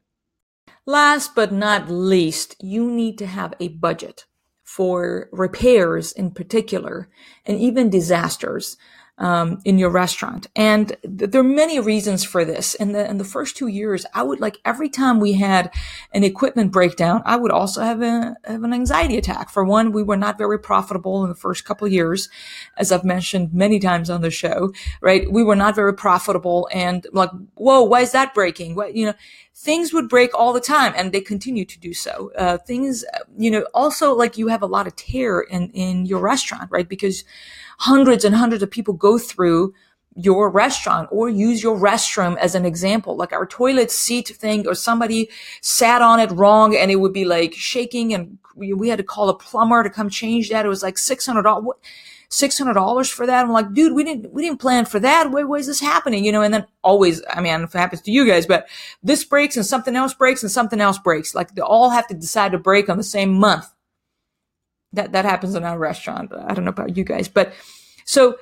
Last 0.87 1.35
but 1.35 1.53
not 1.53 1.91
least, 1.91 2.57
you 2.61 2.91
need 2.91 3.19
to 3.19 3.27
have 3.27 3.55
a 3.59 3.69
budget 3.69 4.25
for 4.63 5.29
repairs 5.33 6.13
in 6.13 6.31
particular, 6.31 7.09
and 7.45 7.59
even 7.59 7.91
disasters 7.91 8.77
um, 9.19 9.61
in 9.65 9.79
your 9.79 9.91
restaurant. 9.91 10.47
And 10.55 10.97
th- 11.03 11.31
there 11.31 11.41
are 11.41 11.45
many 11.45 11.81
reasons 11.81 12.25
for 12.25 12.45
this. 12.45 12.75
In 12.75 12.93
the 12.93 13.09
in 13.09 13.19
the 13.19 13.25
first 13.25 13.57
two 13.57 13.67
years, 13.67 14.05
I 14.15 14.23
would 14.23 14.41
like 14.41 14.59
every 14.65 14.89
time 14.89 15.21
we 15.21 15.35
had 15.35 15.73
an 16.13 16.25
equipment 16.25 16.73
breakdown, 16.73 17.23
I 17.25 17.37
would 17.37 17.51
also 17.51 17.83
have, 17.83 18.03
a, 18.03 18.37
have 18.45 18.63
an 18.63 18.73
anxiety 18.73 19.17
attack. 19.17 19.51
For 19.51 19.65
one, 19.65 19.93
we 19.93 20.03
were 20.03 20.17
not 20.17 20.39
very 20.39 20.59
profitable 20.59 21.23
in 21.23 21.31
the 21.31 21.35
first 21.35 21.65
couple 21.65 21.89
years, 21.89 22.29
as 22.77 22.93
I've 22.93 23.05
mentioned 23.05 23.55
many 23.55 23.79
times 23.79 24.11
on 24.11 24.21
the 24.21 24.31
show. 24.31 24.73
Right, 25.01 25.31
we 25.31 25.43
were 25.43 25.57
not 25.57 25.75
very 25.75 25.95
profitable, 25.95 26.69
and 26.73 27.07
like, 27.13 27.31
whoa, 27.55 27.83
why 27.83 28.01
is 28.01 28.13
that 28.13 28.35
breaking? 28.35 28.75
What 28.75 28.95
you 28.95 29.07
know 29.07 29.15
things 29.57 29.93
would 29.93 30.09
break 30.09 30.35
all 30.35 30.53
the 30.53 30.61
time 30.61 30.93
and 30.97 31.13
they 31.13 31.21
continue 31.21 31.65
to 31.65 31.79
do 31.79 31.95
so 31.95 32.31
uh, 32.37 32.59
things 32.59 33.05
you 33.39 33.51
know 33.51 33.67
also 33.73 34.15
like 34.15 34.37
you 34.37 34.49
have 34.49 34.63
a 34.63 34.67
lot 34.67 34.87
of 34.87 34.95
tear 34.97 35.41
in 35.41 35.71
in 35.71 36.05
your 36.05 36.21
restaurant 36.21 36.71
right 36.71 36.89
because 36.89 37.25
hundreds 37.79 38.25
and 38.25 38.35
hundreds 38.35 38.63
of 38.63 38.71
people 38.71 38.95
go 38.95 39.19
through 39.19 39.73
your 40.17 40.49
restaurant 40.51 41.09
or 41.13 41.29
use 41.29 41.63
your 41.63 41.79
restroom 41.79 42.37
as 42.39 42.55
an 42.55 42.65
example. 42.65 43.17
Like 43.17 43.33
our 43.33 43.47
toilet 43.47 43.91
seat 43.91 44.29
thing 44.29 44.67
or 44.67 44.75
somebody 44.75 45.29
sat 45.61 46.01
on 46.01 46.19
it 46.19 46.31
wrong 46.33 46.75
and 46.75 46.91
it 46.91 46.97
would 46.97 47.13
be 47.13 47.27
like 47.27 47.53
shaking 47.53 48.15
and 48.15 48.39
we 48.55 48.89
had 48.89 48.97
to 48.97 49.05
call 49.05 49.29
a 49.29 49.37
plumber 49.37 49.83
to 49.83 49.91
come 49.91 50.09
change 50.09 50.49
that. 50.49 50.65
It 50.65 50.71
was 50.71 50.83
like 50.83 50.95
$600. 50.97 51.73
$600 52.31 53.13
for 53.13 53.27
that. 53.27 53.45
I'm 53.45 53.53
like, 53.53 53.73
dude, 53.73 53.95
we 53.95 54.05
didn't, 54.05 54.33
we 54.33 54.43
didn't 54.43 54.61
plan 54.61 54.85
for 54.85 54.99
that. 55.01 55.31
Why, 55.31 55.45
why 55.45 55.57
is 55.57 55.67
this 55.67 55.81
happening? 55.81 56.25
You 56.25 56.33
know, 56.33 56.43
and 56.43 56.53
then 56.53 56.67
always, 56.83 57.23
I 57.31 57.41
mean, 57.41 57.63
if 57.63 57.75
it 57.75 57.79
happens 57.79 58.03
to 58.03 58.11
you 58.11 58.27
guys, 58.27 58.47
but 58.47 58.69
this 59.03 59.25
breaks 59.25 59.57
and 59.57 59.65
something 59.65 59.97
else 59.97 60.15
breaks 60.15 60.43
and 60.43 60.51
something 60.51 60.81
else 60.81 60.99
breaks. 60.99 61.35
Like 61.35 61.55
they 61.55 61.63
all 61.63 61.91
have 61.91 62.07
to 62.09 62.15
decide 62.15 62.53
to 62.53 62.59
break 62.59 62.89
on 62.89 62.97
the 62.97 63.05
same 63.05 63.35
month. 63.35 63.67
That 64.93 65.13
that 65.13 65.25
happens 65.25 65.55
in 65.55 65.65
our 65.65 65.79
restaurant. 65.79 66.33
I 66.33 66.55
don't 66.55 66.65
know 66.65 66.71
about 66.71 66.97
you 66.97 67.05
guys, 67.05 67.29
but 67.29 67.53
so 68.05 68.39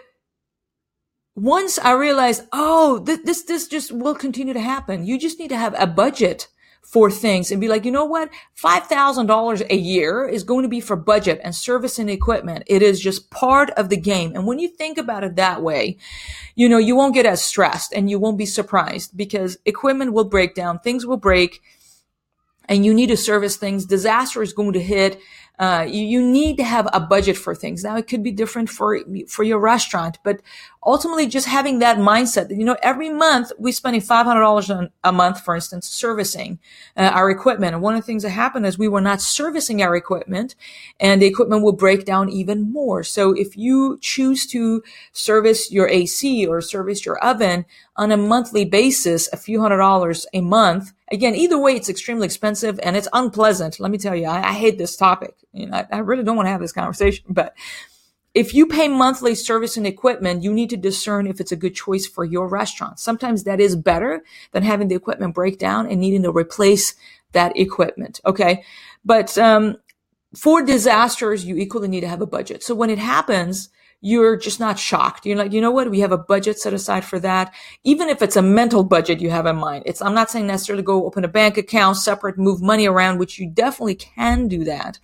once 1.34 1.78
I 1.78 1.92
realized, 1.92 2.42
oh, 2.52 3.02
th- 3.04 3.24
this 3.24 3.42
this 3.42 3.66
just 3.66 3.90
will 3.90 4.14
continue 4.14 4.54
to 4.54 4.60
happen. 4.60 5.04
You 5.04 5.18
just 5.18 5.38
need 5.38 5.48
to 5.48 5.56
have 5.56 5.74
a 5.78 5.86
budget 5.86 6.48
for 6.84 7.10
things 7.10 7.50
and 7.50 7.60
be 7.60 7.68
like, 7.68 7.84
you 7.84 7.90
know 7.90 8.04
what? 8.04 8.30
$5,000 8.62 9.70
a 9.70 9.76
year 9.76 10.28
is 10.28 10.44
going 10.44 10.62
to 10.62 10.68
be 10.68 10.80
for 10.80 10.96
budget 10.96 11.40
and 11.42 11.54
service 11.54 11.98
and 11.98 12.10
equipment. 12.10 12.62
It 12.66 12.82
is 12.82 13.00
just 13.00 13.30
part 13.30 13.70
of 13.70 13.88
the 13.88 13.96
game. 13.96 14.32
And 14.34 14.46
when 14.46 14.58
you 14.58 14.68
think 14.68 14.98
about 14.98 15.24
it 15.24 15.36
that 15.36 15.62
way, 15.62 15.96
you 16.54 16.68
know, 16.68 16.78
you 16.78 16.94
won't 16.94 17.14
get 17.14 17.26
as 17.26 17.42
stressed 17.42 17.92
and 17.92 18.10
you 18.10 18.18
won't 18.18 18.38
be 18.38 18.46
surprised 18.46 19.16
because 19.16 19.58
equipment 19.64 20.12
will 20.12 20.24
break 20.24 20.54
down, 20.54 20.78
things 20.78 21.06
will 21.06 21.16
break 21.16 21.62
and 22.68 22.84
you 22.84 22.94
need 22.94 23.08
to 23.08 23.16
service 23.16 23.56
things. 23.56 23.86
Disaster 23.86 24.42
is 24.42 24.52
going 24.52 24.72
to 24.72 24.82
hit 24.82 25.18
uh, 25.58 25.86
you, 25.88 26.02
you 26.02 26.22
need 26.22 26.56
to 26.56 26.64
have 26.64 26.88
a 26.92 26.98
budget 26.98 27.36
for 27.36 27.54
things. 27.54 27.84
Now 27.84 27.96
it 27.96 28.08
could 28.08 28.24
be 28.24 28.32
different 28.32 28.68
for, 28.68 28.98
for 29.28 29.44
your 29.44 29.60
restaurant, 29.60 30.18
but 30.24 30.40
ultimately 30.84 31.28
just 31.28 31.46
having 31.46 31.78
that 31.78 31.96
mindset 31.96 32.48
that, 32.48 32.56
you 32.56 32.64
know, 32.64 32.76
every 32.82 33.08
month 33.08 33.52
we're 33.56 33.72
spending 33.72 34.02
$500 34.02 34.90
a 35.04 35.12
month, 35.12 35.40
for 35.40 35.54
instance, 35.54 35.86
servicing 35.86 36.58
uh, 36.96 37.10
our 37.14 37.30
equipment. 37.30 37.74
And 37.74 37.82
one 37.82 37.94
of 37.94 38.00
the 38.00 38.06
things 38.06 38.24
that 38.24 38.30
happened 38.30 38.66
is 38.66 38.78
we 38.78 38.88
were 38.88 39.00
not 39.00 39.20
servicing 39.20 39.80
our 39.80 39.94
equipment 39.94 40.56
and 40.98 41.22
the 41.22 41.26
equipment 41.26 41.62
will 41.62 41.72
break 41.72 42.04
down 42.04 42.28
even 42.30 42.72
more. 42.72 43.04
So 43.04 43.32
if 43.32 43.56
you 43.56 43.98
choose 44.00 44.46
to 44.48 44.82
service 45.12 45.70
your 45.70 45.88
AC 45.88 46.46
or 46.46 46.60
service 46.60 47.06
your 47.06 47.18
oven 47.18 47.64
on 47.96 48.10
a 48.10 48.16
monthly 48.16 48.64
basis, 48.64 49.32
a 49.32 49.36
few 49.36 49.60
hundred 49.60 49.78
dollars 49.78 50.26
a 50.34 50.40
month, 50.40 50.92
again, 51.10 51.34
either 51.34 51.58
way, 51.58 51.74
it's 51.74 51.88
extremely 51.88 52.26
expensive 52.26 52.78
and 52.82 52.96
it's 52.96 53.08
unpleasant. 53.12 53.80
Let 53.80 53.90
me 53.90 53.98
tell 53.98 54.14
you, 54.14 54.26
I, 54.26 54.48
I 54.48 54.52
hate 54.52 54.78
this 54.78 54.96
topic. 54.96 55.34
You 55.52 55.66
know, 55.66 55.76
I, 55.76 55.86
I 55.92 55.98
really 55.98 56.24
don't 56.24 56.36
want 56.36 56.46
to 56.46 56.52
have 56.52 56.60
this 56.60 56.72
conversation, 56.72 57.24
but 57.28 57.54
if 58.32 58.52
you 58.52 58.66
pay 58.66 58.88
monthly 58.88 59.34
service 59.34 59.76
and 59.76 59.86
equipment, 59.86 60.42
you 60.42 60.52
need 60.52 60.70
to 60.70 60.76
discern 60.76 61.26
if 61.26 61.40
it's 61.40 61.52
a 61.52 61.56
good 61.56 61.74
choice 61.74 62.06
for 62.06 62.24
your 62.24 62.48
restaurant. 62.48 62.98
Sometimes 62.98 63.44
that 63.44 63.60
is 63.60 63.76
better 63.76 64.24
than 64.50 64.64
having 64.64 64.88
the 64.88 64.96
equipment 64.96 65.34
break 65.34 65.58
down 65.58 65.86
and 65.88 66.00
needing 66.00 66.24
to 66.24 66.32
replace 66.32 66.94
that 67.32 67.56
equipment. 67.56 68.20
Okay. 68.26 68.64
But, 69.04 69.38
um, 69.38 69.76
for 70.34 70.64
disasters, 70.64 71.44
you 71.44 71.56
equally 71.56 71.86
need 71.86 72.00
to 72.00 72.08
have 72.08 72.20
a 72.20 72.26
budget. 72.26 72.64
So 72.64 72.74
when 72.74 72.90
it 72.90 72.98
happens, 72.98 73.68
you're 74.00 74.36
just 74.36 74.60
not 74.60 74.78
shocked. 74.78 75.24
You're 75.24 75.36
like, 75.36 75.52
you 75.52 75.60
know 75.60 75.70
what? 75.70 75.90
We 75.90 76.00
have 76.00 76.12
a 76.12 76.18
budget 76.18 76.58
set 76.58 76.74
aside 76.74 77.04
for 77.04 77.18
that. 77.20 77.54
Even 77.84 78.08
if 78.08 78.20
it's 78.20 78.36
a 78.36 78.42
mental 78.42 78.84
budget 78.84 79.20
you 79.20 79.30
have 79.30 79.46
in 79.46 79.56
mind. 79.56 79.84
It's, 79.86 80.02
I'm 80.02 80.14
not 80.14 80.30
saying 80.30 80.46
necessarily 80.46 80.82
go 80.82 81.06
open 81.06 81.24
a 81.24 81.28
bank 81.28 81.56
account 81.56 81.96
separate, 81.96 82.36
move 82.36 82.60
money 82.60 82.86
around, 82.86 83.18
which 83.18 83.38
you 83.38 83.48
definitely 83.48 83.94
can 83.94 84.46
do 84.46 84.62
that. 84.64 84.98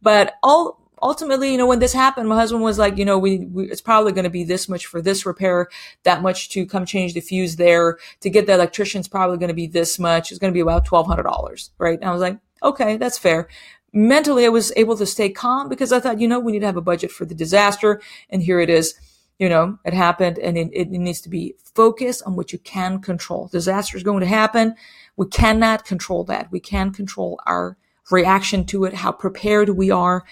But 0.00 0.34
all, 0.42 0.80
ultimately, 1.02 1.50
you 1.50 1.58
know, 1.58 1.66
when 1.66 1.80
this 1.80 1.92
happened, 1.92 2.28
my 2.28 2.36
husband 2.36 2.62
was 2.62 2.78
like, 2.78 2.96
you 2.96 3.04
know, 3.04 3.18
we, 3.18 3.46
we 3.46 3.64
it's 3.64 3.82
probably 3.82 4.12
going 4.12 4.24
to 4.24 4.30
be 4.30 4.44
this 4.44 4.68
much 4.68 4.86
for 4.86 5.02
this 5.02 5.26
repair, 5.26 5.68
that 6.04 6.22
much 6.22 6.48
to 6.50 6.64
come 6.64 6.86
change 6.86 7.14
the 7.14 7.20
fuse 7.20 7.56
there. 7.56 7.98
To 8.20 8.30
get 8.30 8.46
the 8.46 8.54
electrician's 8.54 9.08
probably 9.08 9.38
going 9.38 9.48
to 9.48 9.54
be 9.54 9.66
this 9.66 9.98
much. 9.98 10.30
It's 10.30 10.38
going 10.38 10.52
to 10.52 10.56
be 10.56 10.60
about 10.60 10.86
$1,200, 10.86 11.70
right? 11.78 11.98
And 11.98 12.08
I 12.08 12.12
was 12.12 12.22
like, 12.22 12.38
okay, 12.62 12.96
that's 12.96 13.18
fair 13.18 13.48
mentally 13.94 14.44
I 14.44 14.50
was 14.50 14.72
able 14.76 14.96
to 14.96 15.06
stay 15.06 15.30
calm 15.30 15.68
because 15.68 15.92
I 15.92 16.00
thought, 16.00 16.20
you 16.20 16.28
know, 16.28 16.40
we 16.40 16.52
need 16.52 16.60
to 16.60 16.66
have 16.66 16.76
a 16.76 16.82
budget 16.82 17.10
for 17.12 17.24
the 17.24 17.34
disaster. 17.34 18.00
And 18.28 18.42
here 18.42 18.60
it 18.60 18.68
is. 18.68 18.94
You 19.38 19.48
know, 19.48 19.78
it 19.84 19.94
happened 19.94 20.38
and 20.38 20.56
it, 20.56 20.70
it 20.72 20.90
needs 20.90 21.20
to 21.22 21.28
be 21.28 21.56
focused 21.74 22.22
on 22.24 22.36
what 22.36 22.52
you 22.52 22.58
can 22.58 23.00
control. 23.00 23.48
Disaster 23.48 23.96
is 23.96 24.04
going 24.04 24.20
to 24.20 24.26
happen. 24.26 24.76
We 25.16 25.26
cannot 25.26 25.84
control 25.84 26.22
that. 26.24 26.52
We 26.52 26.60
can 26.60 26.92
control 26.92 27.40
our 27.44 27.76
reaction 28.10 28.64
to 28.66 28.84
it, 28.84 28.94
how 28.94 29.10
prepared 29.10 29.70
we 29.70 29.90
are, 29.90 30.24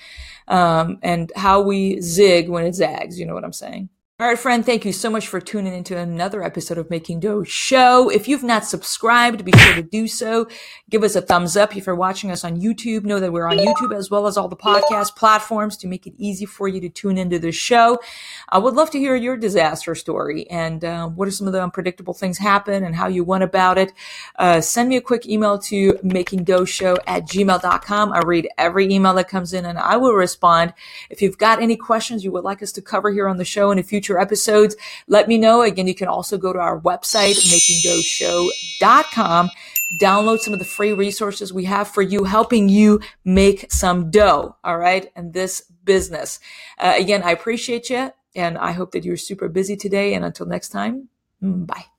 um, 0.46 0.98
and 1.03 1.33
how 1.35 1.62
we 1.62 2.01
zig 2.01 2.48
when 2.48 2.64
it 2.64 2.75
zags. 2.75 3.18
You 3.18 3.27
know 3.27 3.35
what 3.35 3.44
I'm 3.44 3.53
saying? 3.53 3.88
All 4.22 4.28
right, 4.28 4.38
friend, 4.38 4.64
thank 4.64 4.85
you 4.85 4.92
so 4.92 5.11
much 5.11 5.26
for 5.26 5.40
tuning 5.40 5.74
into 5.74 5.98
another 5.98 6.44
episode 6.44 6.78
of 6.78 6.88
Making 6.88 7.18
Dough 7.18 7.42
Show. 7.42 8.08
If 8.08 8.28
you've 8.28 8.44
not 8.44 8.64
subscribed, 8.64 9.44
be 9.44 9.50
sure 9.50 9.74
to 9.74 9.82
do 9.82 10.06
so. 10.06 10.46
Give 10.88 11.02
us 11.02 11.16
a 11.16 11.20
thumbs 11.20 11.56
up 11.56 11.76
if 11.76 11.87
you're 11.87 11.96
watching 11.96 12.30
us 12.30 12.44
on 12.44 12.61
YouTube. 12.61 13.02
Know 13.02 13.18
that 13.18 13.32
we're 13.32 13.48
on 13.48 13.58
YouTube 13.58 13.92
as 13.92 14.12
well 14.12 14.28
as 14.28 14.37
all 14.37 14.46
the 14.46 14.54
podcast 14.54 15.16
platforms 15.16 15.76
to 15.78 15.88
make 15.88 16.06
it 16.06 16.14
easy 16.18 16.46
for 16.46 16.68
you 16.68 16.80
to 16.82 16.88
tune 16.88 17.18
into 17.18 17.40
the 17.40 17.50
show. 17.50 17.98
I 18.48 18.58
would 18.58 18.74
love 18.74 18.92
to 18.92 18.98
hear 19.00 19.16
your 19.16 19.37
disaster 19.37 19.96
story 19.96 20.48
and 20.48 20.85
uh, 20.85 21.08
what 21.08 21.26
are 21.26 21.32
some 21.32 21.48
of 21.48 21.52
the 21.52 21.61
unpredictable 21.61 22.14
things 22.14 22.38
happen 22.38 22.85
and 22.85 22.94
how 22.94 23.08
you 23.08 23.24
went 23.24 23.42
about 23.42 23.76
it. 23.76 23.92
Uh, 24.38 24.61
send 24.61 24.88
me 24.88 24.96
a 24.96 25.00
quick 25.00 25.26
email 25.26 25.58
to 25.58 25.94
makingdoughshow 25.94 26.96
at 27.08 27.24
gmail.com. 27.24 28.12
I 28.12 28.20
read 28.20 28.48
every 28.56 28.88
email 28.88 29.14
that 29.14 29.28
comes 29.28 29.52
in 29.52 29.64
and 29.64 29.80
I 29.80 29.96
will 29.96 30.14
respond. 30.14 30.74
If 31.11 31.20
you've 31.22 31.38
got 31.38 31.61
any 31.61 31.74
questions 31.74 32.22
you 32.22 32.30
would 32.30 32.44
like 32.44 32.62
us 32.62 32.70
to 32.70 32.82
cover 32.82 33.11
here 33.11 33.26
on 33.26 33.38
the 33.38 33.44
show 33.44 33.72
in 33.72 33.80
a 33.80 33.82
future 33.82 34.12
future 34.12 34.20
episodes, 34.20 34.77
let 35.09 35.29
me 35.29 35.38
know. 35.38 35.62
Again, 35.62 35.87
you 35.87 35.94
can 35.94 36.09
also 36.09 36.37
go 36.38 36.53
to 36.53 36.59
our 36.59 36.81
website, 36.81 37.35
makingdoughshow.com, 37.35 39.51
download 40.01 40.40
some 40.40 40.53
of 40.53 40.59
the 40.59 40.64
free 40.64 40.92
resources 40.92 41.53
we 41.53 41.64
have 41.64 41.88
for 41.88 42.03
you, 42.03 42.25
helping 42.25 42.68
you 42.68 43.01
make 43.25 43.70
some 43.70 44.11
dough. 44.11 44.57
All 44.64 44.79
right. 44.79 45.11
And 45.16 45.33
this 45.33 45.62
business. 45.85 46.40
Uh, 46.79 46.94
again, 46.96 47.22
I 47.22 47.33
appreciate 47.33 47.90
you 47.90 48.12
and 48.35 48.59
I 48.59 48.72
hope 48.72 48.92
that 48.92 49.05
you're 49.05 49.16
super 49.16 49.48
busy 49.48 49.77
today. 49.77 50.14
And 50.14 50.25
until 50.25 50.46
next 50.46 50.68
time, 50.68 51.09
bye. 51.40 51.91